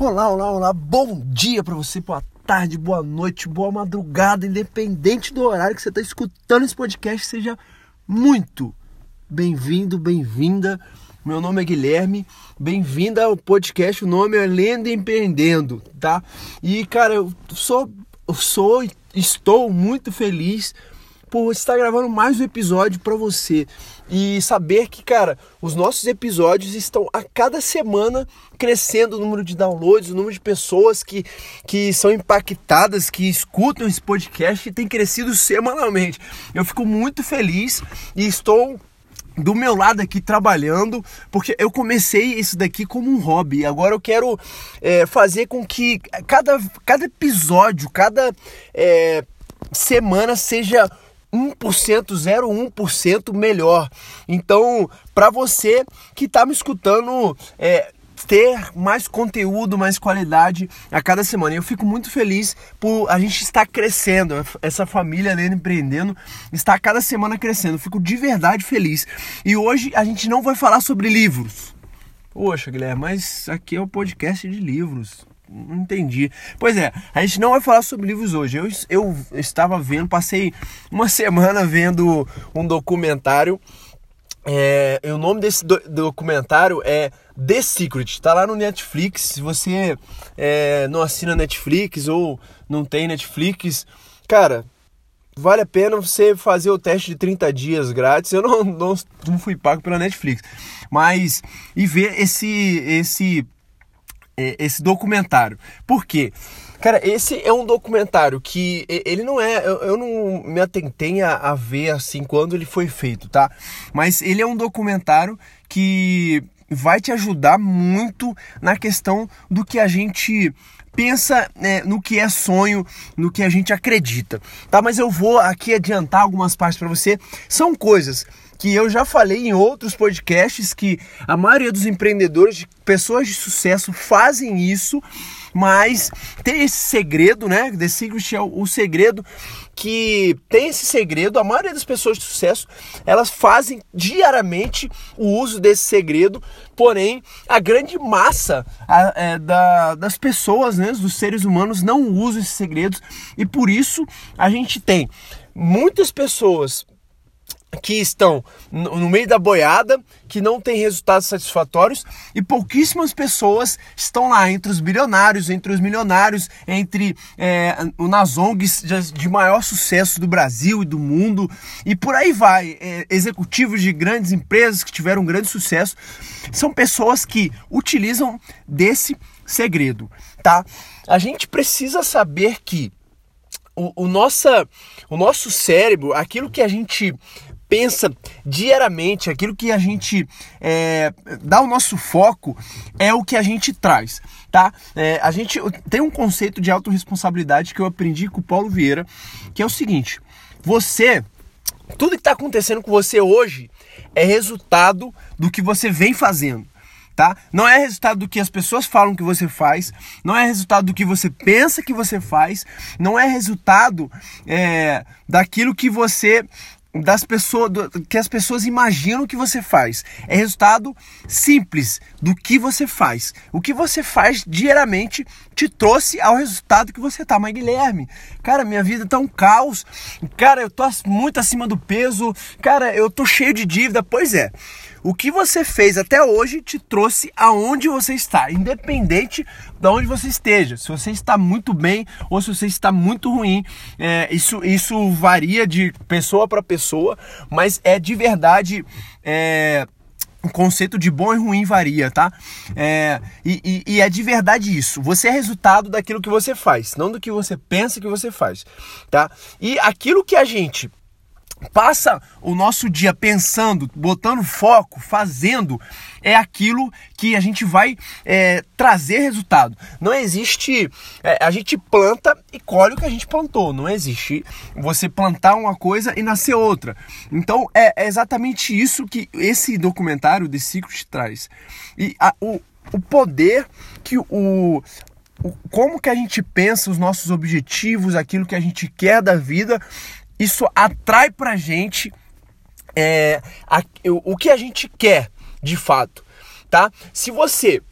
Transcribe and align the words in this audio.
Olá, 0.00 0.30
olá, 0.30 0.50
olá. 0.50 0.72
Bom 0.72 1.20
dia 1.26 1.62
para 1.62 1.74
você, 1.74 2.00
boa 2.00 2.24
tarde, 2.46 2.78
boa 2.78 3.02
noite, 3.02 3.46
boa 3.46 3.70
madrugada, 3.70 4.46
independente 4.46 5.30
do 5.30 5.42
horário 5.42 5.76
que 5.76 5.82
você 5.82 5.90
está 5.90 6.00
escutando 6.00 6.64
esse 6.64 6.74
podcast, 6.74 7.26
seja 7.26 7.58
muito 8.08 8.74
bem-vindo, 9.28 9.98
bem-vinda. 9.98 10.80
Meu 11.22 11.38
nome 11.38 11.60
é 11.60 11.64
Guilherme, 11.66 12.26
bem-vinda 12.58 13.24
ao 13.26 13.36
podcast. 13.36 14.02
O 14.02 14.08
nome 14.08 14.38
é 14.38 14.46
Lendo 14.46 14.88
e 14.88 14.94
Empreendendo, 14.94 15.82
tá? 16.00 16.24
E 16.62 16.86
cara, 16.86 17.12
eu 17.12 17.30
sou, 17.50 17.92
eu 18.26 18.32
sou, 18.32 18.82
estou 19.14 19.70
muito 19.70 20.10
feliz 20.10 20.74
por 21.28 21.52
estar 21.52 21.76
gravando 21.76 22.08
mais 22.08 22.40
um 22.40 22.44
episódio 22.44 22.98
para 23.00 23.16
você 23.16 23.66
e 24.10 24.42
saber 24.42 24.88
que, 24.88 25.02
cara, 25.02 25.38
os 25.62 25.74
nossos 25.74 26.04
episódios 26.06 26.74
estão 26.74 27.06
a 27.12 27.22
cada 27.22 27.60
semana 27.60 28.26
crescendo 28.58 29.16
o 29.16 29.20
número 29.20 29.44
de 29.44 29.56
downloads, 29.56 30.10
o 30.10 30.14
número 30.14 30.32
de 30.32 30.40
pessoas 30.40 31.02
que, 31.02 31.24
que 31.66 31.92
são 31.92 32.12
impactadas, 32.12 33.08
que 33.08 33.28
escutam 33.28 33.86
esse 33.86 34.00
podcast 34.00 34.70
tem 34.72 34.88
crescido 34.88 35.34
semanalmente. 35.34 36.18
Eu 36.54 36.64
fico 36.64 36.84
muito 36.84 37.22
feliz 37.22 37.82
e 38.16 38.26
estou 38.26 38.78
do 39.36 39.54
meu 39.54 39.74
lado 39.74 40.02
aqui 40.02 40.20
trabalhando, 40.20 41.04
porque 41.30 41.54
eu 41.58 41.70
comecei 41.70 42.34
isso 42.34 42.58
daqui 42.58 42.84
como 42.84 43.10
um 43.10 43.20
hobby. 43.20 43.64
Agora 43.64 43.94
eu 43.94 44.00
quero 44.00 44.38
é, 44.82 45.06
fazer 45.06 45.46
com 45.46 45.64
que 45.64 45.98
cada, 46.26 46.58
cada 46.84 47.04
episódio, 47.04 47.88
cada 47.90 48.32
é, 48.74 49.24
semana 49.72 50.36
seja 50.36 50.90
1%, 51.32 51.54
0,1% 52.14 53.34
melhor. 53.34 53.88
Então, 54.28 54.88
para 55.14 55.30
você 55.30 55.84
que 56.14 56.24
está 56.24 56.44
me 56.44 56.52
escutando, 56.52 57.36
é, 57.58 57.92
ter 58.26 58.70
mais 58.76 59.08
conteúdo, 59.08 59.78
mais 59.78 59.98
qualidade 59.98 60.68
a 60.90 61.02
cada 61.02 61.24
semana. 61.24 61.54
Eu 61.54 61.62
fico 61.62 61.86
muito 61.86 62.10
feliz 62.10 62.56
por 62.78 63.08
a 63.08 63.18
gente 63.18 63.42
estar 63.42 63.66
crescendo, 63.66 64.44
essa 64.60 64.86
família 64.86 65.34
Lendo 65.34 65.54
Empreendendo 65.54 66.16
está 66.52 66.74
a 66.74 66.78
cada 66.78 67.00
semana 67.00 67.38
crescendo. 67.38 67.78
Fico 67.78 68.00
de 68.00 68.16
verdade 68.16 68.64
feliz. 68.64 69.06
E 69.44 69.56
hoje 69.56 69.92
a 69.94 70.04
gente 70.04 70.28
não 70.28 70.42
vai 70.42 70.54
falar 70.54 70.80
sobre 70.80 71.08
livros. 71.08 71.74
Poxa, 72.30 72.70
Guilherme, 72.70 73.00
mas 73.00 73.48
aqui 73.48 73.76
é 73.76 73.80
o 73.80 73.84
um 73.84 73.88
podcast 73.88 74.48
de 74.48 74.60
livros. 74.60 75.26
Entendi. 75.50 76.30
Pois 76.58 76.76
é, 76.76 76.92
a 77.12 77.20
gente 77.22 77.40
não 77.40 77.50
vai 77.50 77.60
falar 77.60 77.82
sobre 77.82 78.06
livros 78.06 78.34
hoje. 78.34 78.56
Eu, 78.56 78.68
eu 78.88 79.16
estava 79.32 79.80
vendo, 79.80 80.08
passei 80.08 80.52
uma 80.90 81.08
semana 81.10 81.66
vendo 81.66 82.26
um 82.54 82.64
documentário. 82.64 83.60
É, 84.46 85.00
o 85.04 85.18
nome 85.18 85.40
desse 85.40 85.64
do, 85.64 85.78
documentário 85.88 86.80
é 86.84 87.10
The 87.34 87.60
Secret. 87.62 88.20
Tá 88.20 88.32
lá 88.32 88.46
no 88.46 88.54
Netflix. 88.54 89.22
Se 89.22 89.42
você 89.42 89.96
é, 90.36 90.86
não 90.88 91.02
assina 91.02 91.34
Netflix 91.34 92.06
ou 92.06 92.38
não 92.68 92.84
tem 92.84 93.08
Netflix, 93.08 93.84
cara, 94.28 94.64
vale 95.36 95.62
a 95.62 95.66
pena 95.66 95.96
você 95.96 96.36
fazer 96.36 96.70
o 96.70 96.78
teste 96.78 97.10
de 97.10 97.16
30 97.16 97.52
dias 97.52 97.90
grátis. 97.90 98.32
Eu 98.32 98.42
não, 98.42 98.62
não, 98.62 98.94
não 99.26 99.38
fui 99.38 99.56
pago 99.56 99.82
pela 99.82 99.98
Netflix. 99.98 100.42
Mas 100.90 101.42
e 101.74 101.86
ver 101.86 102.20
esse 102.20 102.78
esse 102.86 103.46
esse 104.58 104.82
documentário. 104.82 105.58
Por 105.86 106.04
quê? 106.04 106.32
Cara, 106.80 107.00
esse 107.06 107.40
é 107.44 107.52
um 107.52 107.66
documentário 107.66 108.40
que 108.40 108.86
ele 108.88 109.22
não 109.22 109.40
é. 109.40 109.58
Eu, 109.58 109.82
eu 109.82 109.96
não 109.96 110.42
me 110.42 110.60
atentei 110.60 111.20
a, 111.20 111.36
a, 111.36 111.54
ver 111.54 111.90
assim 111.90 112.24
quando 112.24 112.56
ele 112.56 112.64
foi 112.64 112.88
feito, 112.88 113.28
tá? 113.28 113.50
Mas 113.92 114.22
ele 114.22 114.40
é 114.40 114.46
um 114.46 114.56
documentário 114.56 115.38
que 115.68 116.42
vai 116.70 117.00
te 117.00 117.12
ajudar 117.12 117.58
muito 117.58 118.34
na 118.62 118.76
questão 118.76 119.28
do 119.50 119.64
que 119.64 119.78
a 119.78 119.86
gente 119.86 120.54
pensa 120.92 121.50
né, 121.54 121.82
no 121.82 122.00
que 122.00 122.18
é 122.18 122.28
sonho, 122.28 122.84
no 123.16 123.30
que 123.30 123.42
a 123.42 123.48
gente 123.48 123.72
acredita, 123.72 124.40
tá? 124.70 124.80
Mas 124.80 124.98
eu 124.98 125.10
vou 125.10 125.38
aqui 125.38 125.74
adiantar 125.74 126.22
algumas 126.22 126.56
partes 126.56 126.78
para 126.78 126.88
você. 126.88 127.18
São 127.48 127.74
coisas 127.74 128.26
que 128.60 128.74
eu 128.74 128.90
já 128.90 129.06
falei 129.06 129.48
em 129.48 129.54
outros 129.54 129.96
podcasts 129.96 130.74
que 130.74 130.98
a 131.26 131.34
maioria 131.34 131.72
dos 131.72 131.86
empreendedores, 131.86 132.66
pessoas 132.84 133.26
de 133.26 133.32
sucesso 133.32 133.90
fazem 133.90 134.70
isso, 134.70 135.02
mas 135.54 136.10
tem 136.44 136.62
esse 136.62 136.76
segredo, 136.76 137.48
né? 137.48 137.72
The 137.72 137.88
Secret 137.88 138.36
é 138.36 138.40
o, 138.40 138.60
o 138.60 138.66
segredo 138.66 139.24
que 139.74 140.36
tem 140.46 140.68
esse 140.68 140.84
segredo, 140.84 141.38
a 141.38 141.44
maioria 141.44 141.72
das 141.72 141.86
pessoas 141.86 142.18
de 142.18 142.24
sucesso, 142.24 142.68
elas 143.06 143.30
fazem 143.30 143.80
diariamente 143.94 144.90
o 145.16 145.40
uso 145.40 145.58
desse 145.58 145.84
segredo, 145.84 146.42
porém 146.76 147.22
a 147.48 147.58
grande 147.58 147.98
massa 147.98 148.66
a, 148.86 149.12
é, 149.16 149.38
da, 149.38 149.94
das 149.94 150.18
pessoas, 150.18 150.76
né, 150.76 150.92
dos 150.92 151.14
seres 151.14 151.46
humanos 151.46 151.82
não 151.82 152.10
usam 152.10 152.42
esses 152.42 152.52
segredos 152.52 153.00
e 153.38 153.46
por 153.46 153.70
isso 153.70 154.04
a 154.36 154.50
gente 154.50 154.80
tem 154.80 155.08
muitas 155.54 156.12
pessoas 156.12 156.84
que 157.78 157.94
estão 157.94 158.44
no 158.70 159.08
meio 159.08 159.28
da 159.28 159.38
boiada, 159.38 160.00
que 160.26 160.40
não 160.40 160.60
tem 160.60 160.76
resultados 160.76 161.28
satisfatórios 161.28 162.04
e 162.34 162.42
pouquíssimas 162.42 163.14
pessoas 163.14 163.78
estão 163.96 164.30
lá 164.30 164.50
entre 164.50 164.72
os 164.72 164.80
bilionários, 164.80 165.48
entre 165.50 165.72
os 165.72 165.80
milionários, 165.80 166.48
entre 166.66 167.16
é, 167.38 167.76
nas 167.98 168.36
ONGs 168.36 168.82
de, 169.12 169.28
maior 169.28 169.62
sucesso 169.62 170.20
do 170.20 170.26
Brasil 170.26 170.82
e 170.82 170.86
do 170.86 170.98
mundo 170.98 171.48
e 171.86 171.94
por 171.94 172.14
aí 172.14 172.32
vai. 172.32 172.76
É, 172.80 173.06
executivos 173.08 173.80
de 173.80 173.92
grandes 173.92 174.32
empresas 174.32 174.82
que 174.82 174.92
tiveram 174.92 175.24
grande 175.24 175.48
sucesso 175.48 175.96
são 176.52 176.72
pessoas 176.72 177.24
que 177.24 177.52
utilizam 177.70 178.40
desse 178.66 179.16
segredo, 179.46 180.10
tá? 180.42 180.64
A 181.06 181.18
gente 181.18 181.46
precisa 181.46 182.02
saber 182.02 182.58
que 182.64 182.92
o, 183.74 184.04
o, 184.04 184.08
nossa, 184.08 184.68
o 185.08 185.16
nosso 185.16 185.50
cérebro, 185.50 186.12
aquilo 186.12 186.50
que 186.50 186.60
a 186.60 186.68
gente 186.68 187.14
pensa 187.70 188.12
diariamente, 188.44 189.30
aquilo 189.30 189.54
que 189.54 189.70
a 189.70 189.78
gente 189.78 190.28
é, 190.60 191.14
dá 191.40 191.60
o 191.60 191.68
nosso 191.68 191.96
foco 191.96 192.58
é 192.98 193.14
o 193.14 193.24
que 193.24 193.36
a 193.36 193.42
gente 193.42 193.72
traz, 193.72 194.20
tá? 194.50 194.74
É, 194.96 195.20
a 195.22 195.30
gente 195.30 195.60
tem 195.88 196.00
um 196.00 196.10
conceito 196.10 196.60
de 196.60 196.70
autorresponsabilidade 196.70 197.72
que 197.72 197.80
eu 197.80 197.86
aprendi 197.86 198.28
com 198.28 198.40
o 198.40 198.42
Paulo 198.42 198.68
Vieira, 198.68 199.06
que 199.54 199.62
é 199.62 199.66
o 199.66 199.70
seguinte: 199.70 200.20
você, 200.60 201.24
tudo 201.96 202.10
que 202.10 202.16
está 202.16 202.32
acontecendo 202.32 202.82
com 202.82 202.90
você 202.90 203.20
hoje 203.20 203.70
é 204.16 204.24
resultado 204.24 205.14
do 205.38 205.48
que 205.48 205.62
você 205.62 205.90
vem 205.90 206.12
fazendo. 206.12 206.68
Tá? 207.14 207.36
Não 207.52 207.68
é 207.68 207.76
resultado 207.76 208.20
do 208.20 208.28
que 208.28 208.40
as 208.40 208.48
pessoas 208.48 208.86
falam 208.86 209.14
que 209.14 209.22
você 209.22 209.46
faz, 209.46 209.92
não 210.24 210.34
é 210.34 210.46
resultado 210.46 210.86
do 210.86 210.94
que 210.94 211.04
você 211.04 211.28
pensa 211.28 211.82
que 211.82 211.92
você 211.92 212.18
faz, 212.18 212.64
não 212.98 213.18
é 213.18 213.26
resultado 213.26 214.10
é, 214.46 215.04
daquilo 215.28 215.74
que 215.74 215.90
você 215.90 216.42
das 216.94 217.24
pessoas 217.24 217.70
do, 217.70 217.88
que 218.02 218.18
as 218.18 218.26
pessoas 218.26 218.64
imaginam 218.64 219.26
que 219.26 219.36
você 219.36 219.62
faz. 219.62 220.04
É 220.26 220.36
resultado 220.36 220.96
simples 221.28 222.00
do 222.20 222.34
que 222.34 222.58
você 222.58 222.86
faz. 222.86 223.32
O 223.52 223.60
que 223.60 223.72
você 223.72 224.02
faz 224.02 224.44
diariamente 224.46 225.24
te 225.54 225.68
trouxe 225.68 226.20
ao 226.20 226.36
resultado 226.36 226.92
que 226.92 227.00
você 227.00 227.24
tá. 227.24 227.38
Mas 227.38 227.54
Guilherme, 227.54 228.08
cara, 228.42 228.64
minha 228.64 228.82
vida 228.82 229.06
tá 229.06 229.18
um 229.18 229.28
caos. 229.28 229.86
Cara, 230.36 230.62
eu 230.62 230.70
tô 230.70 230.84
muito 231.06 231.38
acima 231.38 231.68
do 231.68 231.76
peso. 231.76 232.34
Cara, 232.60 232.94
eu 232.94 233.10
tô 233.10 233.24
cheio 233.24 233.54
de 233.54 233.64
dívida. 233.64 234.02
Pois 234.02 234.34
é. 234.34 234.50
O 235.02 235.14
que 235.14 235.30
você 235.30 235.64
fez 235.64 235.96
até 235.96 236.22
hoje 236.22 236.60
te 236.60 236.78
trouxe 236.78 237.32
aonde 237.34 237.88
você 237.88 238.14
está, 238.14 238.50
independente 238.50 239.46
de 239.80 239.88
onde 239.88 240.06
você 240.06 240.28
esteja. 240.28 240.76
Se 240.76 240.88
você 240.88 241.10
está 241.10 241.38
muito 241.38 241.72
bem 241.72 242.06
ou 242.28 242.40
se 242.42 242.54
você 242.54 242.66
está 242.66 242.92
muito 242.92 243.32
ruim, 243.32 243.64
é, 243.98 244.28
isso, 244.30 244.62
isso 244.64 245.10
varia 245.12 245.66
de 245.66 245.92
pessoa 246.06 246.46
para 246.46 246.62
pessoa, 246.62 247.16
mas 247.50 247.80
é 247.82 247.98
de 247.98 248.14
verdade. 248.14 248.84
É, 249.24 249.86
o 250.42 250.48
conceito 250.48 250.98
de 250.98 251.10
bom 251.10 251.34
e 251.34 251.36
ruim 251.36 251.64
varia, 251.66 252.10
tá? 252.10 252.32
É, 252.74 253.20
e, 253.44 253.60
e, 253.86 253.94
e, 253.94 254.00
é 254.00 254.08
de 254.08 254.22
verdade 254.22 254.74
isso. 254.74 255.02
Você 255.02 255.28
é 255.28 255.30
resultado 255.30 255.90
daquilo 255.90 256.20
que 256.20 256.30
você 256.30 256.54
faz, 256.54 256.96
não 256.96 257.12
do 257.12 257.20
que 257.20 257.30
você 257.30 257.58
pensa 257.58 258.00
que 258.00 258.08
você 258.08 258.30
faz, 258.30 258.64
tá? 259.10 259.30
E 259.60 259.78
aquilo 259.80 260.24
que 260.24 260.34
a 260.34 260.44
gente 260.44 260.90
passa 261.68 262.20
o 262.40 262.54
nosso 262.54 262.88
dia 262.88 263.12
pensando, 263.14 263.88
botando 263.94 264.42
foco, 264.42 265.00
fazendo, 265.00 265.80
é 266.22 266.34
aquilo 266.34 266.90
que 267.16 267.36
a 267.36 267.40
gente 267.40 267.64
vai 267.64 267.96
é, 268.24 268.62
trazer 268.76 269.18
resultado. 269.18 269.76
Não 270.00 270.12
existe. 270.12 270.90
É, 271.22 271.38
a 271.44 271.50
gente 271.50 271.76
planta 271.76 272.36
e 272.52 272.58
colhe 272.58 272.94
o 272.94 272.96
que 272.96 273.04
a 273.04 273.10
gente 273.10 273.26
plantou. 273.26 273.72
Não 273.72 273.88
existe 273.88 274.44
você 274.74 275.08
plantar 275.08 275.54
uma 275.54 275.74
coisa 275.74 276.18
e 276.18 276.22
nascer 276.22 276.54
outra. 276.54 276.96
Então 277.30 277.66
é, 277.74 278.04
é 278.04 278.06
exatamente 278.06 278.78
isso 278.78 279.06
que 279.06 279.28
esse 279.32 279.76
documentário 279.76 280.48
The 280.48 280.58
Secret 280.58 281.06
traz. 281.10 281.48
E 281.96 282.14
a, 282.18 282.34
o, 282.40 282.60
o 282.92 283.00
poder 283.00 283.66
que 284.02 284.18
o, 284.18 284.82
como 285.70 286.00
que 286.00 286.10
a 286.10 286.14
gente 286.14 286.42
pensa 286.42 286.90
os 286.90 286.98
nossos 286.98 287.30
objetivos, 287.30 288.14
aquilo 288.14 288.46
que 288.46 288.54
a 288.54 288.60
gente 288.60 288.88
quer 288.88 289.22
da 289.22 289.36
vida 289.36 289.80
isso 290.40 290.66
atrai 290.74 291.30
pra 291.30 291.54
gente 291.54 292.10
é, 292.96 293.42
a, 293.66 293.82
o, 294.06 294.32
o 294.32 294.36
que 294.36 294.48
a 294.48 294.56
gente 294.56 294.90
quer 294.98 295.30
de 295.62 295.76
fato, 295.76 296.24
tá? 296.70 296.90
Se 297.12 297.30
você 297.30 297.82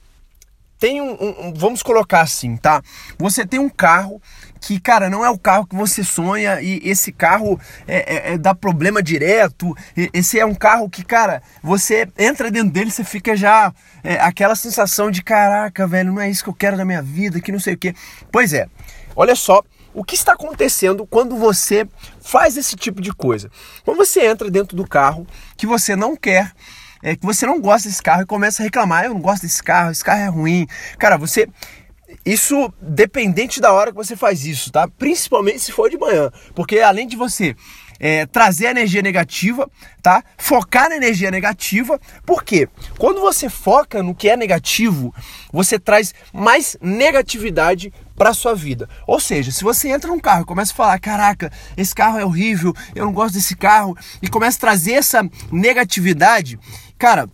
tem 0.79 1.03
um, 1.03 1.13
um, 1.13 1.53
Vamos 1.55 1.83
colocar 1.83 2.21
assim, 2.21 2.57
tá? 2.57 2.81
Você 3.19 3.45
tem 3.45 3.59
um 3.59 3.69
carro 3.69 4.23
que, 4.61 4.79
cara, 4.81 5.11
não 5.11 5.25
é 5.25 5.31
o 5.31 5.39
carro 5.39 5.67
que 5.67 5.75
você 5.75 6.05
sonha 6.05 6.61
e 6.61 6.81
esse 6.89 7.13
carro 7.13 7.61
é, 7.87 8.31
é, 8.31 8.33
é 8.35 8.39
dá 8.39 8.55
problema 8.55 9.03
direto. 9.03 9.77
Esse 10.13 10.39
é 10.39 10.47
um 10.47 10.55
carro 10.55 10.89
que, 10.89 11.05
cara, 11.05 11.43
você 11.63 12.09
entra 12.17 12.51
dentro 12.51 12.71
dele, 12.71 12.91
você 12.91 13.05
fica 13.05 13.37
já 13.37 13.73
é, 14.03 14.15
aquela 14.21 14.55
sensação 14.55 15.11
de 15.11 15.23
caraca, 15.23 15.87
velho, 15.87 16.13
não 16.13 16.23
é 16.23 16.31
isso 16.31 16.45
que 16.45 16.51
eu 16.51 16.55
quero 16.55 16.77
da 16.77 16.85
minha 16.85 17.03
vida, 17.03 17.41
que 17.41 17.53
não 17.53 17.61
sei 17.61 17.75
o 17.75 17.79
que. 17.79 17.95
Pois 18.31 18.53
é, 18.53 18.69
olha 19.17 19.35
só 19.35 19.63
o 19.99 20.05
que 20.05 20.15
está 20.15 20.35
acontecendo 20.35 21.05
quando 21.05 21.37
você 21.37 21.85
faz 22.21 22.57
esse 22.57 22.77
tipo 22.77 23.01
de 23.03 23.13
coisa. 23.13 23.51
Quando 23.85 23.97
você 23.97 24.25
entra 24.25 24.49
dentro 24.49 24.77
do 24.77 24.87
carro 24.87 25.27
que 25.57 25.67
você 25.67 25.97
não 25.97 26.15
quer 26.15 26.53
é 27.03 27.17
que 27.17 27.27
você 27.27 27.45
não 27.47 27.61
gosta 27.61 27.89
desse 27.89 28.03
carro 28.03 28.23
e 28.23 28.27
começa 28.27 28.63
a 28.63 28.65
reclamar, 28.65 29.05
eu 29.05 29.15
não 29.15 29.21
gosto 29.21 29.43
desse 29.43 29.63
carro, 29.63 29.91
esse 29.91 30.05
carro 30.05 30.21
é 30.21 30.29
ruim. 30.29 30.67
Cara, 30.99 31.17
você 31.17 31.49
isso 32.25 32.73
dependente 32.81 33.61
da 33.61 33.73
hora 33.73 33.91
que 33.91 33.97
você 33.97 34.17
faz 34.17 34.45
isso, 34.45 34.71
tá? 34.71 34.87
Principalmente 34.87 35.61
se 35.61 35.73
for 35.73 35.91
de 35.91 35.99
manhã, 35.99 36.31
porque 36.55 36.79
além 36.79 37.07
de 37.07 37.17
você 37.17 37.57
é, 37.99 38.25
trazer 38.27 38.67
energia 38.67 39.03
negativa, 39.03 39.69
tá? 40.01 40.23
Focar 40.37 40.89
na 40.89 40.97
energia 40.97 41.31
negativa, 41.31 42.01
porque 42.25 42.69
quando 42.99 43.21
você 43.21 43.49
foca 43.49 44.03
no 44.03 44.15
que 44.15 44.29
é 44.29 44.37
negativo, 44.37 45.13
você 45.53 45.79
traz 45.79 46.15
mais 46.33 46.77
negatividade 46.81 47.93
para 48.19 48.35
sua 48.35 48.55
vida. 48.55 48.89
Ou 49.07 49.21
seja, 49.21 49.53
se 49.53 49.63
você 49.63 49.89
entra 49.89 50.11
num 50.11 50.19
carro 50.19 50.43
e 50.43 50.47
começa 50.47 50.73
a 50.73 50.77
falar, 50.77 50.99
caraca, 50.99 51.51
esse 51.77 51.95
carro 51.95 52.19
é 52.19 52.25
horrível, 52.25 52.75
eu 52.95 53.05
não 53.05 53.13
gosto 53.13 53.35
desse 53.35 53.57
carro, 53.57 53.97
e 54.21 54.29
começa 54.29 54.59
a 54.59 54.61
trazer 54.61 54.95
essa 54.95 55.23
negatividade, 55.53 56.59
cara, 56.99 57.31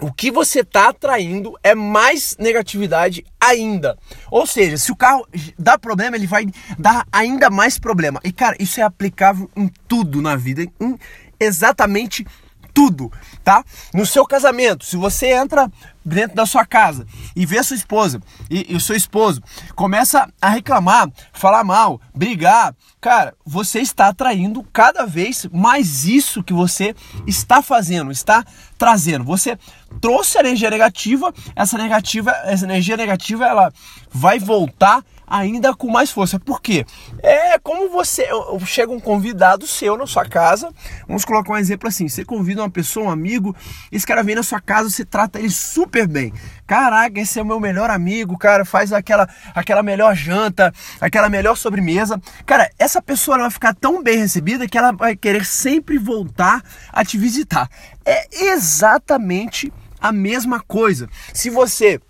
o 0.00 0.10
que 0.10 0.30
você 0.30 0.60
está 0.60 0.88
atraindo 0.88 1.58
é 1.62 1.74
mais 1.74 2.36
negatividade 2.38 3.24
ainda. 3.38 3.98
Ou 4.30 4.46
seja, 4.46 4.78
se 4.78 4.90
o 4.90 4.96
carro 4.96 5.26
dá 5.58 5.78
problema, 5.78 6.16
ele 6.16 6.26
vai 6.26 6.46
dar 6.78 7.06
ainda 7.12 7.50
mais 7.50 7.78
problema. 7.78 8.18
E 8.24 8.32
cara, 8.32 8.56
isso 8.58 8.80
é 8.80 8.82
aplicável 8.82 9.50
em 9.54 9.70
tudo 9.86 10.22
na 10.22 10.36
vida, 10.36 10.62
em 10.80 10.98
exatamente 11.38 12.26
tudo, 12.72 13.10
tá? 13.44 13.64
No 13.92 14.06
seu 14.06 14.24
casamento, 14.26 14.84
se 14.84 14.96
você 14.96 15.32
entra 15.32 15.70
dentro 16.04 16.34
da 16.34 16.46
sua 16.46 16.64
casa 16.64 17.06
e 17.36 17.44
vê 17.44 17.58
a 17.58 17.62
sua 17.62 17.76
esposa 17.76 18.20
e, 18.50 18.72
e 18.72 18.76
o 18.76 18.80
seu 18.80 18.96
esposo 18.96 19.42
começa 19.74 20.28
a 20.40 20.48
reclamar, 20.48 21.10
falar 21.32 21.62
mal, 21.62 22.00
brigar, 22.14 22.74
cara, 23.00 23.34
você 23.44 23.80
está 23.80 24.08
atraindo 24.08 24.62
cada 24.72 25.06
vez 25.06 25.46
mais 25.52 26.04
isso 26.04 26.42
que 26.42 26.52
você 26.52 26.94
está 27.26 27.60
fazendo, 27.62 28.10
está 28.10 28.44
trazendo. 28.78 29.24
Você 29.24 29.58
trouxe 30.00 30.38
energia 30.38 30.70
negativa, 30.70 31.32
essa 31.54 31.76
negativa, 31.76 32.30
essa 32.44 32.64
energia 32.64 32.96
negativa, 32.96 33.46
ela 33.46 33.72
vai 34.10 34.38
voltar 34.38 35.04
ainda 35.30 35.72
com 35.72 35.88
mais 35.88 36.10
força. 36.10 36.40
Por 36.40 36.60
quê? 36.60 36.84
É 37.22 37.56
como 37.60 37.88
você 37.88 38.26
chega 38.66 38.90
um 38.90 38.98
convidado 38.98 39.66
seu 39.66 39.96
na 39.96 40.06
sua 40.06 40.24
casa. 40.28 40.70
Vamos 41.06 41.24
colocar 41.24 41.52
um 41.52 41.56
exemplo 41.56 41.88
assim: 41.88 42.08
você 42.08 42.24
convida 42.24 42.60
uma 42.60 42.70
pessoa, 42.70 43.06
um 43.06 43.10
amigo, 43.10 43.54
esse 43.92 44.04
cara 44.04 44.24
vem 44.24 44.34
na 44.34 44.42
sua 44.42 44.60
casa, 44.60 44.90
você 44.90 45.04
trata 45.04 45.38
ele 45.38 45.50
super 45.50 46.08
bem. 46.08 46.32
Caraca, 46.66 47.20
esse 47.20 47.38
é 47.38 47.42
o 47.42 47.46
meu 47.46 47.60
melhor 47.60 47.90
amigo, 47.90 48.36
cara, 48.36 48.64
faz 48.64 48.92
aquela 48.92 49.28
aquela 49.54 49.82
melhor 49.82 50.14
janta, 50.16 50.72
aquela 51.00 51.28
melhor 51.28 51.56
sobremesa. 51.56 52.20
Cara, 52.44 52.70
essa 52.78 53.00
pessoa 53.00 53.38
vai 53.38 53.50
ficar 53.50 53.74
tão 53.74 54.02
bem 54.02 54.18
recebida 54.18 54.68
que 54.68 54.76
ela 54.76 54.90
vai 54.90 55.14
querer 55.14 55.44
sempre 55.44 55.98
voltar 55.98 56.62
a 56.92 57.04
te 57.04 57.16
visitar. 57.16 57.68
É 58.04 58.26
exatamente 58.46 59.72
a 60.00 60.10
mesma 60.10 60.60
coisa. 60.60 61.08
Se 61.32 61.50
você 61.50 62.00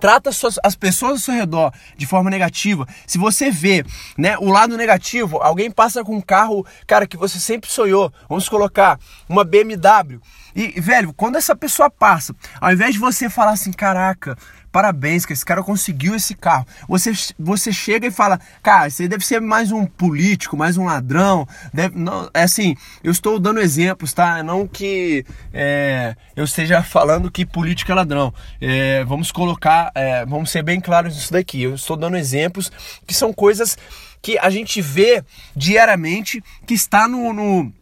trata 0.00 0.30
as 0.64 0.74
pessoas 0.74 1.12
ao 1.12 1.18
seu 1.18 1.34
redor 1.34 1.72
de 1.96 2.06
forma 2.06 2.30
negativa, 2.30 2.86
se 3.06 3.18
você 3.18 3.50
vê 3.50 3.84
né, 4.16 4.36
o 4.38 4.50
lado 4.50 4.76
negativo, 4.76 5.38
alguém 5.38 5.70
passa 5.70 6.02
com 6.02 6.16
um 6.16 6.20
carro, 6.20 6.66
cara, 6.86 7.06
que 7.06 7.16
você 7.16 7.38
sempre 7.38 7.70
sonhou, 7.70 8.12
vamos 8.28 8.48
colocar 8.48 8.98
uma 9.28 9.44
BMW, 9.44 10.20
e, 10.54 10.80
velho, 10.80 11.12
quando 11.12 11.36
essa 11.36 11.54
pessoa 11.54 11.90
passa, 11.90 12.34
ao 12.60 12.72
invés 12.72 12.94
de 12.94 12.98
você 12.98 13.30
falar 13.30 13.52
assim, 13.52 13.72
caraca, 13.72 14.36
parabéns, 14.72 15.26
que 15.26 15.32
esse 15.32 15.44
cara 15.44 15.62
conseguiu 15.62 16.14
esse 16.14 16.34
carro. 16.34 16.66
Você, 16.88 17.12
você 17.38 17.72
chega 17.72 18.06
e 18.06 18.10
fala, 18.10 18.40
cara, 18.62 18.88
você 18.88 19.08
deve 19.08 19.24
ser 19.24 19.40
mais 19.40 19.72
um 19.72 19.84
político, 19.86 20.56
mais 20.56 20.76
um 20.76 20.84
ladrão. 20.84 21.46
Deve, 21.72 21.98
não, 21.98 22.30
é 22.32 22.42
assim, 22.42 22.76
eu 23.02 23.10
estou 23.10 23.38
dando 23.38 23.60
exemplos, 23.60 24.12
tá? 24.12 24.42
Não 24.42 24.66
que 24.66 25.24
é, 25.52 26.14
eu 26.36 26.44
esteja 26.44 26.82
falando 26.82 27.30
que 27.30 27.44
político 27.44 27.90
é 27.92 27.94
ladrão. 27.94 28.32
É, 28.60 29.04
vamos 29.04 29.32
colocar, 29.32 29.90
é, 29.94 30.24
vamos 30.24 30.50
ser 30.50 30.62
bem 30.62 30.80
claros 30.80 31.14
nisso 31.14 31.32
daqui. 31.32 31.62
Eu 31.62 31.74
estou 31.74 31.96
dando 31.96 32.16
exemplos 32.16 32.70
que 33.06 33.14
são 33.14 33.32
coisas 33.32 33.76
que 34.22 34.38
a 34.38 34.50
gente 34.50 34.80
vê 34.82 35.24
diariamente 35.56 36.42
que 36.66 36.74
está 36.74 37.08
no, 37.08 37.32
no 37.32 37.72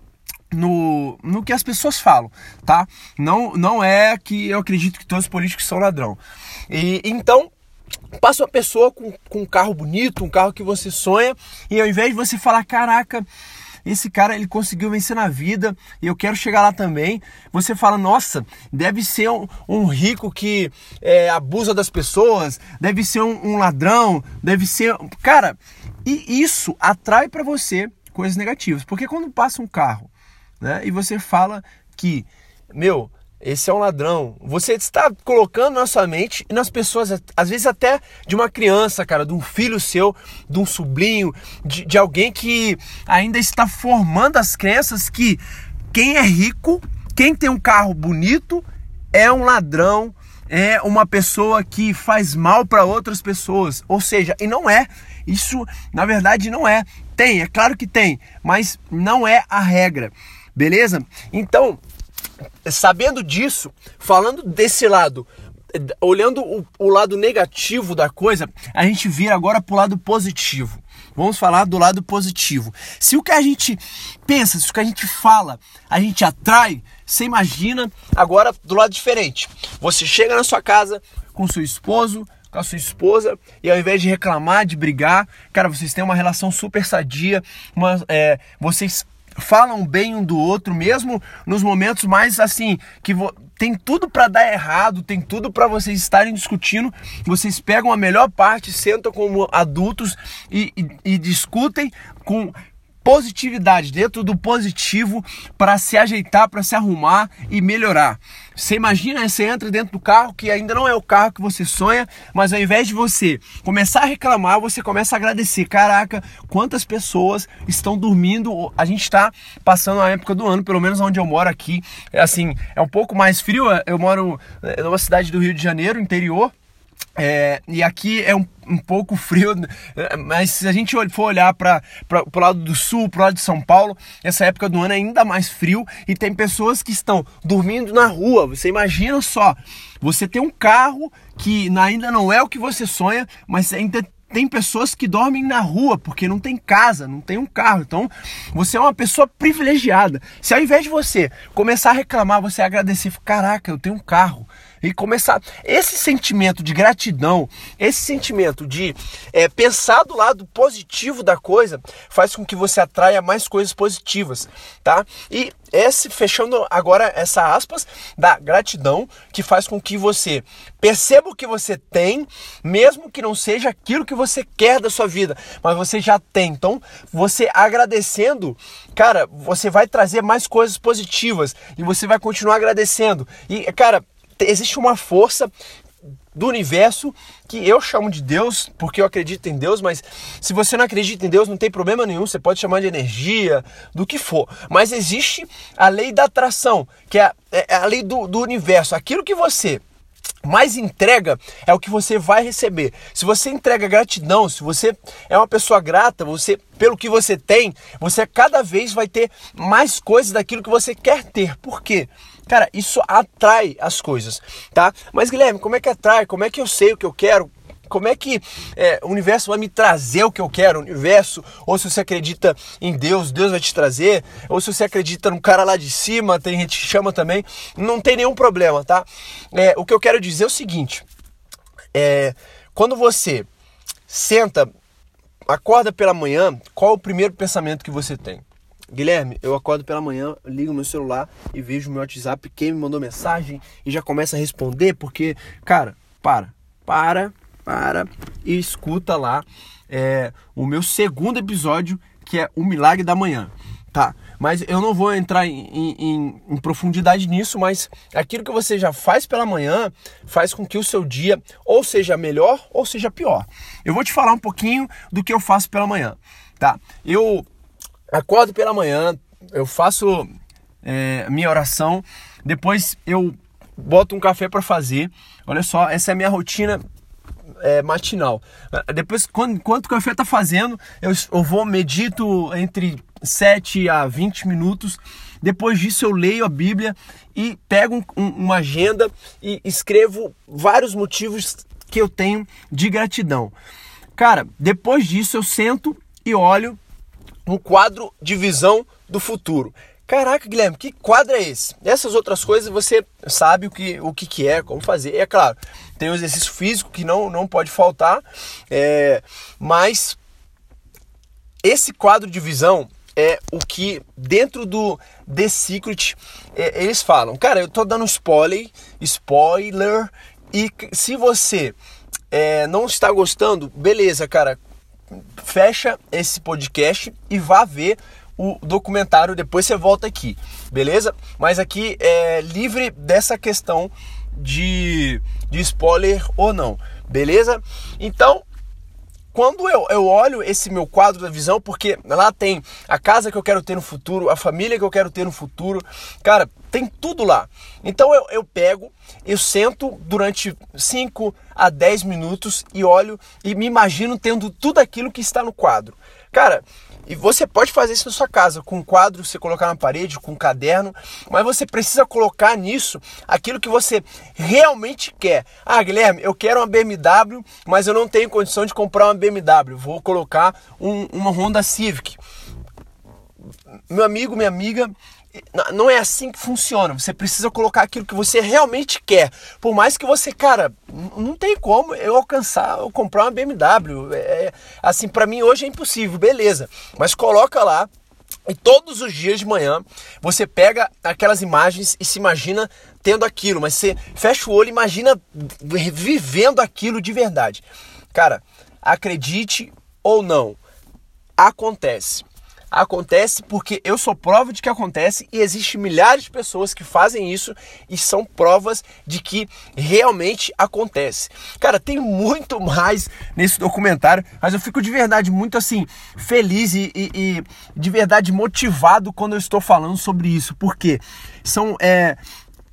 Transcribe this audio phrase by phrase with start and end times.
[0.52, 2.30] no, no que as pessoas falam,
[2.64, 2.86] tá?
[3.18, 6.16] Não, não é que eu acredito que todos os políticos são ladrão.
[6.70, 7.50] E então
[8.20, 11.34] passa uma pessoa com, com um carro bonito, um carro que você sonha,
[11.70, 13.24] e ao invés de você falar, caraca,
[13.84, 17.22] esse cara ele conseguiu vencer na vida e eu quero chegar lá também.
[17.52, 20.70] Você fala, nossa, deve ser um, um rico que
[21.00, 24.94] é, abusa das pessoas, deve ser um, um, ladrão, deve ser.
[25.22, 25.56] Cara,
[26.04, 28.84] e isso atrai para você coisas negativas.
[28.84, 30.10] Porque quando passa um carro
[30.60, 30.81] né?
[30.84, 31.62] E você fala
[31.96, 32.25] que,
[32.72, 33.10] meu,
[33.40, 34.37] esse é um ladrão.
[34.40, 39.06] Você está colocando na sua mente e nas pessoas, às vezes até de uma criança,
[39.06, 40.14] cara, de um filho seu,
[40.50, 41.32] de um sobrinho,
[41.64, 42.76] de, de alguém que
[43.06, 45.38] ainda está formando as crenças que
[45.93, 46.81] quem é rico,
[47.14, 48.64] quem tem um carro bonito,
[49.12, 50.14] é um ladrão,
[50.49, 53.84] é uma pessoa que faz mal para outras pessoas.
[53.87, 54.87] Ou seja, e não é.
[55.26, 56.85] Isso, na verdade, não é.
[57.14, 60.11] Tem, é claro que tem, mas não é a regra.
[60.58, 61.00] Beleza?
[61.32, 61.78] Então,
[62.68, 65.24] sabendo disso, falando desse lado,
[66.00, 70.82] olhando o, o lado negativo da coisa, a gente vira agora para o lado positivo.
[71.14, 72.74] Vamos falar do lado positivo.
[72.98, 73.78] Se o que a gente
[74.26, 78.90] pensa, se o que a gente fala, a gente atrai, você imagina agora do lado
[78.90, 79.48] diferente.
[79.80, 81.00] Você chega na sua casa
[81.32, 85.68] com seu esposo, com a sua esposa e ao invés de reclamar, de brigar, cara,
[85.68, 87.44] vocês têm uma relação super sadia,
[87.76, 89.06] uma, é, vocês
[89.38, 93.14] falam bem um do outro, mesmo nos momentos mais assim, que
[93.59, 96.95] tem tudo para dar errado, tem tudo para vocês estarem discutindo.
[97.25, 100.16] Vocês pegam a melhor parte, sentam como adultos
[100.50, 101.90] e, e, e discutem
[102.25, 102.52] com
[103.08, 105.24] positividade, dentro do positivo
[105.56, 108.20] para se ajeitar, para se arrumar e melhorar.
[108.54, 111.64] Você imagina, você entra dentro do carro que ainda não é o carro que você
[111.64, 115.64] sonha, mas ao invés de você começar a reclamar, você começa a agradecer.
[115.64, 118.70] Caraca, quantas pessoas estão dormindo?
[118.76, 119.32] A gente está
[119.64, 122.88] passando a época do ano, pelo menos onde eu moro aqui, é assim, é um
[122.88, 123.64] pouco mais frio.
[123.86, 124.38] Eu moro
[124.84, 126.52] numa cidade do Rio de Janeiro, interior.
[127.16, 129.54] É, e aqui é um, um pouco frio,
[130.26, 133.40] mas se a gente for olhar para o lado do sul, para o lado de
[133.40, 137.25] São Paulo, essa época do ano é ainda mais frio e tem pessoas que estão
[137.44, 138.46] dormindo na rua.
[138.46, 139.56] Você imagina só,
[140.00, 144.46] você tem um carro que ainda não é o que você sonha, mas ainda tem
[144.46, 147.82] pessoas que dormem na rua porque não tem casa, não tem um carro.
[147.82, 148.10] Então,
[148.52, 150.20] você é uma pessoa privilegiada.
[150.40, 154.46] Se ao invés de você começar a reclamar, você agradecer, caraca, eu tenho um carro,
[154.82, 158.94] e começar esse sentimento de gratidão, esse sentimento de
[159.32, 164.49] é, pensar do lado positivo da coisa, faz com que você atraia mais coisas positivas,
[164.82, 165.04] tá?
[165.30, 170.42] E esse fechando agora essa aspas da gratidão que faz com que você
[170.80, 172.26] perceba o que você tem,
[172.62, 176.52] mesmo que não seja aquilo que você quer da sua vida, mas você já tem.
[176.52, 176.80] Então,
[177.12, 178.56] você agradecendo,
[178.94, 183.26] cara, você vai trazer mais coisas positivas e você vai continuar agradecendo.
[183.49, 184.02] E, cara,
[184.40, 185.50] existe uma força
[186.35, 187.12] do universo
[187.49, 190.02] que eu chamo de Deus, porque eu acredito em Deus, mas
[190.40, 193.64] se você não acredita em Deus, não tem problema nenhum, você pode chamar de energia,
[193.92, 194.49] do que for.
[194.71, 198.95] Mas existe a lei da atração, que é a, é a lei do, do universo.
[198.95, 199.80] Aquilo que você
[200.45, 202.92] mais entrega é o que você vai receber.
[203.12, 204.97] Se você entrega gratidão, se você
[205.28, 209.99] é uma pessoa grata, você pelo que você tem, você cada vez vai ter mais
[209.99, 211.57] coisas daquilo que você quer ter.
[211.57, 212.09] Por quê?
[212.49, 214.40] Cara, isso atrai as coisas,
[214.73, 214.93] tá?
[215.12, 216.26] Mas Guilherme, como é que atrai?
[216.26, 217.50] Como é que eu sei o que eu quero?
[217.88, 218.40] Como é que
[218.76, 220.78] é, o universo vai me trazer o que eu quero?
[220.78, 224.85] O universo, ou se você acredita em Deus, Deus vai te trazer, ou se você
[224.85, 227.45] acredita no cara lá de cima, tem gente que chama também,
[227.76, 229.05] não tem nenhum problema, tá?
[229.52, 231.05] É, o que eu quero dizer é o seguinte:
[231.95, 232.35] é,
[232.75, 233.45] quando você
[234.07, 234.71] senta,
[235.47, 238.40] acorda pela manhã, qual é o primeiro pensamento que você tem?
[238.92, 242.78] Guilherme, eu acordo pela manhã, ligo meu celular e vejo o meu WhatsApp, quem me
[242.78, 246.54] mandou mensagem e já começa a responder, porque, cara, para,
[246.87, 247.33] para,
[247.64, 248.07] para
[248.45, 249.45] e escuta lá
[249.88, 253.50] é, o meu segundo episódio, que é o Milagre da Manhã,
[253.92, 254.14] tá?
[254.38, 258.92] Mas eu não vou entrar em, em, em profundidade nisso, mas aquilo que você já
[258.92, 259.92] faz pela manhã
[260.25, 263.45] faz com que o seu dia ou seja melhor ou seja pior.
[263.85, 266.16] Eu vou te falar um pouquinho do que eu faço pela manhã,
[266.59, 266.78] tá?
[267.04, 267.45] Eu
[268.12, 269.18] acordo pela manhã,
[269.52, 270.28] eu faço
[270.82, 272.02] é, minha oração,
[272.44, 273.34] depois eu
[273.76, 275.10] boto um café para fazer.
[275.46, 276.80] Olha só, essa é a minha rotina
[277.60, 278.42] é, matinal.
[278.94, 284.48] Depois, quando, enquanto o café tá fazendo, eu, eu vou medito entre 7 a 20
[284.48, 284.98] minutos.
[285.42, 286.96] Depois disso, eu leio a Bíblia
[287.34, 289.10] e pego um, uma agenda
[289.42, 293.52] e escrevo vários motivos que eu tenho de gratidão.
[294.16, 296.78] Cara, depois disso, eu sento e olho
[297.49, 299.75] um quadro de visão do futuro.
[300.07, 301.75] Caraca, Guilherme, que quadro é esse?
[301.85, 305.14] Essas outras coisas você sabe o que, o que, que é, como fazer.
[305.17, 305.57] É claro,
[305.99, 308.23] tem o exercício físico que não, não pode faltar,
[308.71, 309.23] é,
[309.59, 310.17] mas
[311.62, 314.99] esse quadro de visão é o que dentro do
[315.35, 316.14] The Secret
[316.55, 317.37] é, eles falam.
[317.37, 320.09] Cara, eu tô dando spoiler, spoiler,
[320.52, 321.75] e se você
[322.31, 324.59] é, não está gostando, beleza, cara,
[325.44, 327.98] fecha esse podcast e vá ver
[328.36, 330.36] o documentário, depois você volta aqui,
[330.70, 331.12] beleza?
[331.38, 333.90] Mas aqui é livre dessa questão
[334.32, 337.60] de, de spoiler ou não, beleza?
[337.98, 338.44] Então,
[339.32, 343.38] quando eu, eu olho esse meu quadro da visão, porque lá tem a casa que
[343.38, 345.80] eu quero ter no futuro, a família que eu quero ter no futuro,
[346.23, 347.49] cara, tem tudo lá.
[347.85, 348.92] Então eu, eu pego,
[349.25, 355.12] eu sento durante 5 a 10 minutos e olho e me imagino tendo tudo aquilo
[355.12, 355.97] que está no quadro.
[356.32, 356.62] Cara,
[357.08, 360.20] e você pode fazer isso na sua casa, com um quadro, você colocar na parede,
[360.20, 360.94] com um caderno,
[361.30, 364.04] mas você precisa colocar nisso aquilo que você
[364.35, 365.47] realmente quer.
[365.64, 369.75] Ah, Guilherme, eu quero uma BMW, mas eu não tenho condição de comprar uma BMW.
[369.75, 372.16] Vou colocar um, uma Honda Civic.
[373.88, 374.90] Meu amigo, minha amiga,
[375.73, 376.94] não é assim que funciona.
[376.94, 379.30] Você precisa colocar aquilo que você realmente quer.
[379.61, 380.73] Por mais que você, cara,
[381.16, 384.14] não tem como eu alcançar, eu comprar uma BMW.
[384.14, 386.68] É, é assim, para mim hoje é impossível, beleza.
[386.99, 387.88] Mas coloca lá
[388.49, 389.85] e todos os dias de manhã
[390.20, 392.68] você pega aquelas imagens e se imagina
[393.02, 395.20] tendo aquilo, mas você fecha o olho e imagina
[395.62, 397.62] vivendo aquilo de verdade.
[398.12, 398.42] Cara,
[398.80, 400.56] acredite ou não,
[401.37, 402.25] acontece.
[402.70, 407.32] Acontece porque eu sou prova de que acontece e existe milhares de pessoas que fazem
[407.32, 407.54] isso
[407.88, 411.30] e são provas de que realmente acontece.
[411.58, 416.92] Cara, tem muito mais nesse documentário, mas eu fico de verdade muito assim feliz e,
[416.94, 417.44] e, e
[417.75, 421.00] de verdade motivado quando eu estou falando sobre isso, porque
[421.42, 422.18] são é,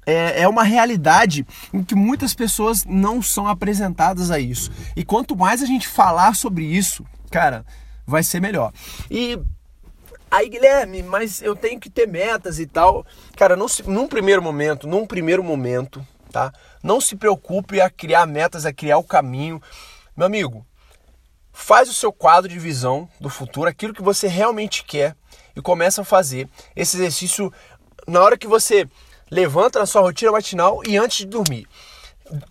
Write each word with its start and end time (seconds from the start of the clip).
é, 0.06 0.42
é 0.42 0.48
uma 0.48 0.64
realidade 0.64 1.46
em 1.74 1.84
que 1.84 1.96
muitas 1.96 2.34
pessoas 2.34 2.86
não 2.86 3.22
são 3.22 3.48
apresentadas 3.48 4.30
a 4.30 4.40
isso. 4.40 4.72
E 4.96 5.04
quanto 5.04 5.36
mais 5.36 5.64
a 5.64 5.66
gente 5.66 5.88
falar 5.88 6.36
sobre 6.36 6.66
isso, 6.66 7.06
cara, 7.32 7.66
vai 8.06 8.24
ser 8.24 8.40
melhor. 8.40 8.72
E 9.10 9.40
aí, 10.30 10.50
Guilherme, 10.50 11.04
mas 11.04 11.42
eu 11.42 11.56
tenho 11.56 11.80
que 11.80 11.90
ter 11.90 12.08
metas 12.08 12.60
e 12.60 12.66
tal. 12.66 13.06
Cara, 13.36 13.56
não 13.56 13.68
se, 13.68 13.84
num 13.84 14.08
primeiro 14.08 14.42
momento, 14.42 14.88
num 14.88 15.06
primeiro 15.06 15.44
momento, 15.44 16.06
tá? 16.32 16.52
Não 16.84 17.00
se 17.00 17.16
preocupe 17.16 17.80
a 17.80 17.90
criar 17.90 18.26
metas, 18.26 18.66
a 18.66 18.74
criar 18.74 18.98
o 18.98 19.04
caminho. 19.04 19.62
Meu 20.16 20.26
amigo, 20.26 20.66
faz 21.52 21.90
o 21.90 21.94
seu 21.94 22.12
quadro 22.12 22.50
de 22.50 22.60
visão 22.60 23.10
do 23.20 23.30
futuro, 23.30 23.70
aquilo 23.70 23.94
que 23.94 24.02
você 24.02 24.28
realmente 24.28 24.84
quer 24.84 25.16
e 25.56 25.62
começa 25.62 26.02
a 26.02 26.06
fazer 26.06 26.50
esse 26.76 26.98
exercício 26.98 27.52
na 28.08 28.22
hora 28.22 28.38
que 28.38 28.48
você 28.48 28.88
levanta 29.32 29.80
na 29.80 29.86
sua 29.86 30.02
rotina 30.02 30.32
matinal 30.32 30.82
e 30.86 30.98
antes 30.98 31.20
de 31.20 31.26
dormir. 31.26 31.68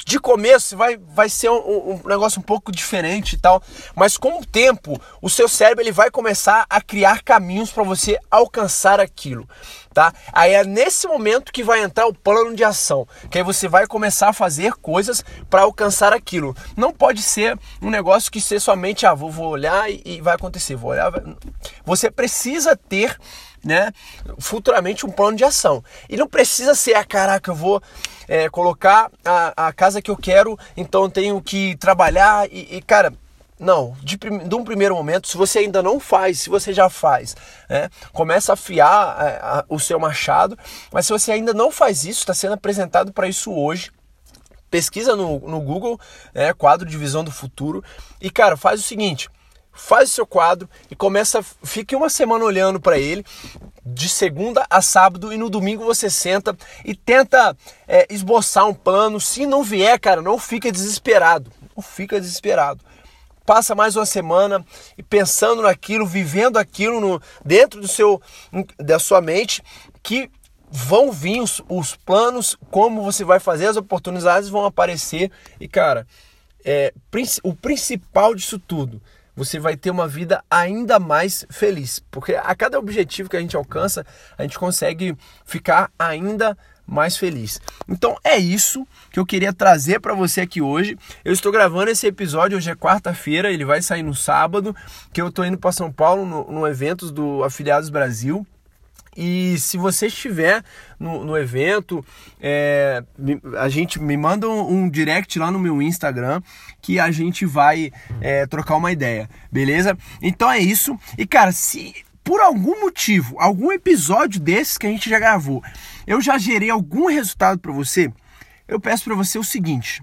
De 0.07 0.21
começo 0.21 0.77
vai, 0.77 0.97
vai 0.97 1.29
ser 1.29 1.51
um, 1.51 1.95
um, 1.95 2.01
negócio 2.05 2.39
um 2.39 2.43
pouco 2.43 2.71
diferente 2.71 3.33
e 3.33 3.39
tal, 3.39 3.61
mas 3.97 4.17
com 4.17 4.39
o 4.41 4.47
tempo 4.47 5.01
o 5.21 5.29
seu 5.29 5.49
cérebro 5.49 5.83
ele 5.83 5.91
vai 5.91 6.13
começar 6.13 6.65
a 6.71 6.81
criar 6.81 7.23
caminhos 7.25 7.73
para 7.73 7.83
você 7.83 8.17
alcançar 8.31 9.01
aquilo, 9.01 9.49
tá? 9.93 10.13
Aí 10.33 10.53
é 10.53 10.63
nesse 10.63 11.09
momento 11.09 11.53
que 11.53 11.65
vai 11.65 11.83
entrar 11.83 12.07
o 12.07 12.15
plano 12.15 12.55
de 12.55 12.63
ação, 12.63 13.07
que 13.29 13.39
aí 13.39 13.45
você 13.45 13.67
vai 13.67 13.85
começar 13.85 14.29
a 14.29 14.33
fazer 14.33 14.75
coisas 14.75 15.25
para 15.51 15.63
alcançar 15.63 16.13
aquilo. 16.13 16.57
Não 16.77 16.93
pode 16.93 17.21
ser 17.21 17.59
um 17.83 17.91
negócio 17.91 18.31
que 18.31 18.41
ser 18.41 18.61
somente 18.61 19.05
ah 19.05 19.15
vou, 19.15 19.31
vou 19.31 19.49
olhar 19.49 19.91
e, 19.91 20.01
e 20.05 20.21
vai 20.21 20.37
acontecer, 20.37 20.77
vou 20.77 20.93
olhar. 20.93 21.11
Vai... 21.11 21.21
Você 21.85 22.13
precisa 22.13 22.77
ter 22.77 23.19
né, 23.65 23.93
futuramente 24.39 25.07
um 25.07 25.11
plano 25.11 25.37
de 25.37 25.45
ação. 25.45 25.83
E 26.09 26.17
não 26.17 26.29
precisa 26.29 26.75
ser, 26.75 26.95
ah, 26.95 27.05
caraca, 27.05 27.51
eu 27.51 27.55
vou 27.55 27.83
é, 28.29 28.49
colocar 28.49 29.11
a, 29.25 29.69
a 29.69 29.73
casa 29.73 30.03
que 30.03 30.11
eu 30.11 30.17
quero, 30.17 30.59
então 30.77 31.05
eu 31.05 31.11
tenho 31.11 31.41
que 31.41 31.77
trabalhar 31.77 32.47
e, 32.53 32.77
e 32.77 32.83
cara, 32.83 33.13
não, 33.59 33.97
de, 34.03 34.17
de, 34.17 34.55
um 34.55 34.65
primeiro 34.65 34.95
momento, 34.95 35.29
se 35.29 35.37
você 35.37 35.61
ainda 35.61 35.83
não 35.83 36.01
faz, 36.01 36.41
se 36.41 36.51
você 36.51 36.73
já 36.73 36.91
faz, 36.91 37.37
né, 37.69 37.89
começa 38.13 38.53
a 38.53 38.55
afiar 38.55 38.91
a, 38.91 39.59
a, 39.61 39.65
o 39.69 39.79
seu 39.79 39.99
machado, 39.99 40.59
mas 40.93 41.07
se 41.07 41.13
você 41.13 41.33
ainda 41.33 41.55
não 41.55 41.71
faz 41.71 42.05
isso, 42.05 42.21
está 42.21 42.35
sendo 42.35 42.55
apresentado 42.55 43.13
para 43.13 43.29
isso 43.29 43.53
hoje, 43.53 43.91
pesquisa 44.71 45.15
no, 45.15 45.39
no 45.39 45.61
Google, 45.61 46.01
né, 46.35 46.53
quadro 46.53 46.89
de 46.89 46.99
visão 46.99 47.23
do 47.23 47.31
futuro, 47.31 47.83
e 48.21 48.29
cara, 48.29 48.57
faz 48.57 48.81
o 48.81 48.83
seguinte, 48.83 49.29
faz 49.75 50.11
o 50.11 50.13
seu 50.13 50.27
quadro 50.27 50.69
e 50.91 50.95
começa, 50.95 51.43
fique 51.65 51.97
uma 51.97 52.09
semana 52.09 52.45
olhando 52.45 52.81
para 52.81 52.99
ele, 52.99 53.25
de 53.85 54.09
segunda 54.09 54.65
a 54.71 54.81
sábado, 54.81 55.33
e 55.33 55.37
no 55.37 55.51
domingo 55.51 55.85
você 55.85 56.09
senta 56.09 56.57
e 56.85 56.95
tenta 56.95 57.55
é, 57.87 58.07
esboçar 58.09 58.67
um 58.67 58.73
plano. 58.73 59.21
Se 59.21 59.45
não 59.45 59.63
vier, 59.63 59.99
cara, 60.01 60.23
não 60.23 60.39
fica 60.39 60.73
desesperado. 60.73 61.53
Não 61.77 61.83
fica 61.83 62.19
desesperado. 62.21 62.83
Passa 63.45 63.75
mais 63.75 63.95
uma 63.95 64.07
semana 64.07 64.65
e 64.97 65.03
pensando 65.03 65.61
naquilo, 65.61 66.07
vivendo 66.07 66.57
aquilo 66.57 66.99
no, 66.99 67.21
dentro 67.45 67.79
do 67.79 67.89
seu, 67.89 68.23
da 68.79 68.99
sua 68.99 69.21
mente, 69.21 69.63
que 70.03 70.31
vão 70.71 71.13
vir 71.13 71.43
os, 71.43 71.61
os 71.69 71.95
planos, 71.95 72.57
como 72.71 73.03
você 73.03 73.23
vai 73.23 73.39
fazer, 73.39 73.67
as 73.67 73.77
oportunidades 73.77 74.49
vão 74.49 74.65
aparecer. 74.65 75.31
E, 75.61 75.69
cara, 75.69 76.07
é, 76.65 76.95
o 77.43 77.55
principal 77.55 78.35
disso 78.35 78.59
tudo 78.59 79.03
você 79.35 79.59
vai 79.59 79.77
ter 79.77 79.91
uma 79.91 80.07
vida 80.07 80.43
ainda 80.51 80.99
mais 80.99 81.47
feliz. 81.51 82.03
Porque 82.11 82.35
a 82.35 82.55
cada 82.55 82.79
objetivo 82.79 83.29
que 83.29 83.37
a 83.37 83.41
gente 83.41 83.57
alcança, 83.57 84.07
a 84.37 84.43
gente 84.43 84.59
consegue 84.59 85.17
ficar 85.45 85.91
ainda 85.99 86.57
mais 86.87 87.17
feliz. 87.17 87.61
Então 87.89 88.17
é 88.23 88.37
isso 88.37 88.87
que 89.11 89.19
eu 89.19 89.27
queria 89.27 89.53
trazer 89.53 90.01
para 90.01 90.15
você 90.15 90.43
aqui 90.43 90.61
hoje. 90.61 90.99
Eu 91.25 91.33
estou 91.33 91.51
gravando 91.51 91.91
esse 91.91 92.07
episódio, 92.07 92.59
hoje 92.59 92.71
é 92.71 92.77
quarta-feira, 92.77 93.51
ele 93.51 93.65
vai 93.65 93.81
sair 93.81 94.03
no 94.03 94.15
sábado, 94.15 94.75
que 95.13 95.21
eu 95.21 95.29
estou 95.29 95.45
indo 95.45 95.59
para 95.59 95.73
São 95.73 95.91
Paulo 95.91 96.27
no, 96.27 96.51
no 96.51 96.67
evento 96.67 97.11
do 97.11 97.43
Afiliados 97.43 97.91
Brasil. 97.91 98.47
E 99.17 99.57
se 99.59 99.77
você 99.77 100.07
estiver 100.07 100.63
no, 100.99 101.25
no 101.25 101.37
evento, 101.37 102.05
é, 102.41 103.03
a 103.59 103.69
gente 103.69 104.01
me 104.01 104.17
manda 104.17 104.49
um, 104.49 104.85
um, 104.85 104.89
direct 104.89 105.39
lá 105.39 105.51
no 105.51 105.59
meu 105.59 105.81
Instagram 105.81 106.43
que 106.83 106.99
a 106.99 107.11
gente 107.11 107.47
vai 107.47 107.93
é, 108.21 108.47
trocar 108.47 108.77
uma 108.77 108.93
ideia, 108.93 109.29
beleza? 109.51 109.97
Então 110.21 110.51
é 110.51 110.59
isso. 110.59 110.99
E 111.17 111.27
cara, 111.27 111.53
se 111.53 111.95
por 112.25 112.41
algum 112.41 112.81
motivo, 112.81 113.37
algum 113.39 113.71
episódio 113.71 114.41
desses 114.41 114.79
que 114.79 114.87
a 114.87 114.91
gente 114.91 115.11
já 115.11 115.19
gravou, 115.19 115.63
eu 116.07 116.21
já 116.21 116.39
gerei 116.39 116.71
algum 116.71 117.07
resultado 117.07 117.59
para 117.61 117.73
você, 117.73 118.11
eu 118.67 118.81
peço 118.81 119.05
para 119.05 119.15
você 119.15 119.39
o 119.39 119.45
seguinte: 119.45 120.03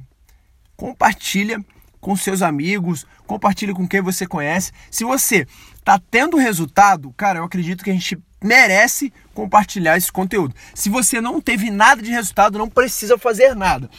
compartilha 0.78 1.64
com 2.00 2.16
seus 2.16 2.42
amigos, 2.42 3.06
compartilha 3.28 3.74
com 3.74 3.88
quem 3.88 4.02
você 4.02 4.26
conhece. 4.26 4.72
Se 4.90 5.04
você 5.04 5.48
tá 5.84 6.00
tendo 6.10 6.38
resultado, 6.38 7.14
cara, 7.14 7.40
eu 7.40 7.44
acredito 7.44 7.84
que 7.84 7.90
a 7.90 7.94
gente 7.94 8.18
merece 8.44 9.14
compartilhar 9.34 9.98
esse 9.98 10.12
conteúdo. 10.12 10.56
Se 10.74 10.90
você 10.90 11.22
não 11.22 11.40
teve 11.40 11.70
nada 11.70 12.02
de 12.02 12.12
resultado, 12.12 12.58
não 12.58 12.68
precisa 12.68 13.18
fazer 13.18 13.56
nada. 13.56 13.90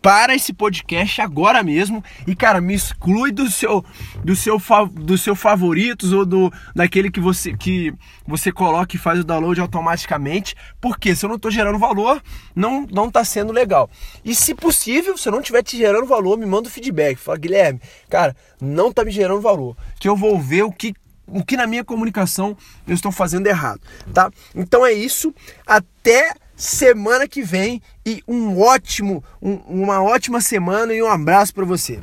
Para 0.00 0.32
esse 0.32 0.52
podcast 0.52 1.20
agora 1.20 1.60
mesmo 1.60 2.04
e 2.24 2.36
cara, 2.36 2.60
me 2.60 2.72
exclui 2.72 3.32
do 3.32 3.50
seu 3.50 3.84
do 4.22 4.36
seu 4.36 4.56
do 4.92 5.18
seu 5.18 5.34
favoritos 5.34 6.12
ou 6.12 6.24
do 6.24 6.52
daquele 6.72 7.10
que 7.10 7.18
você 7.18 7.56
que 7.56 7.92
você 8.24 8.52
coloca 8.52 8.94
e 8.94 8.98
faz 8.98 9.18
o 9.18 9.24
download 9.24 9.60
automaticamente, 9.60 10.54
porque 10.80 11.16
se 11.16 11.26
eu 11.26 11.28
não 11.28 11.34
estou 11.34 11.50
gerando 11.50 11.80
valor, 11.80 12.22
não 12.54 12.86
não 12.88 13.10
tá 13.10 13.24
sendo 13.24 13.52
legal. 13.52 13.90
E 14.24 14.36
se 14.36 14.54
possível, 14.54 15.18
se 15.18 15.28
eu 15.28 15.32
não 15.32 15.40
estiver 15.40 15.64
te 15.64 15.76
gerando 15.76 16.06
valor, 16.06 16.38
me 16.38 16.46
manda 16.46 16.68
o 16.68 16.70
feedback. 16.70 17.16
Fala, 17.16 17.36
Guilherme, 17.36 17.80
cara, 18.08 18.36
não 18.60 18.92
tá 18.92 19.04
me 19.04 19.10
gerando 19.10 19.40
valor, 19.40 19.76
que 19.98 20.08
eu 20.08 20.14
vou 20.14 20.40
ver 20.40 20.62
o 20.62 20.70
que 20.70 20.94
o 21.28 21.44
que 21.44 21.56
na 21.56 21.66
minha 21.66 21.84
comunicação 21.84 22.56
eu 22.86 22.94
estou 22.94 23.12
fazendo 23.12 23.46
errado, 23.46 23.80
tá? 24.12 24.30
Então 24.54 24.84
é 24.84 24.92
isso, 24.92 25.34
até 25.66 26.34
semana 26.56 27.28
que 27.28 27.42
vem 27.42 27.80
e 28.04 28.22
um 28.26 28.60
ótimo, 28.60 29.22
um, 29.40 29.54
uma 29.68 30.02
ótima 30.02 30.40
semana 30.40 30.92
e 30.92 31.02
um 31.02 31.08
abraço 31.08 31.54
para 31.54 31.64
você. 31.64 32.00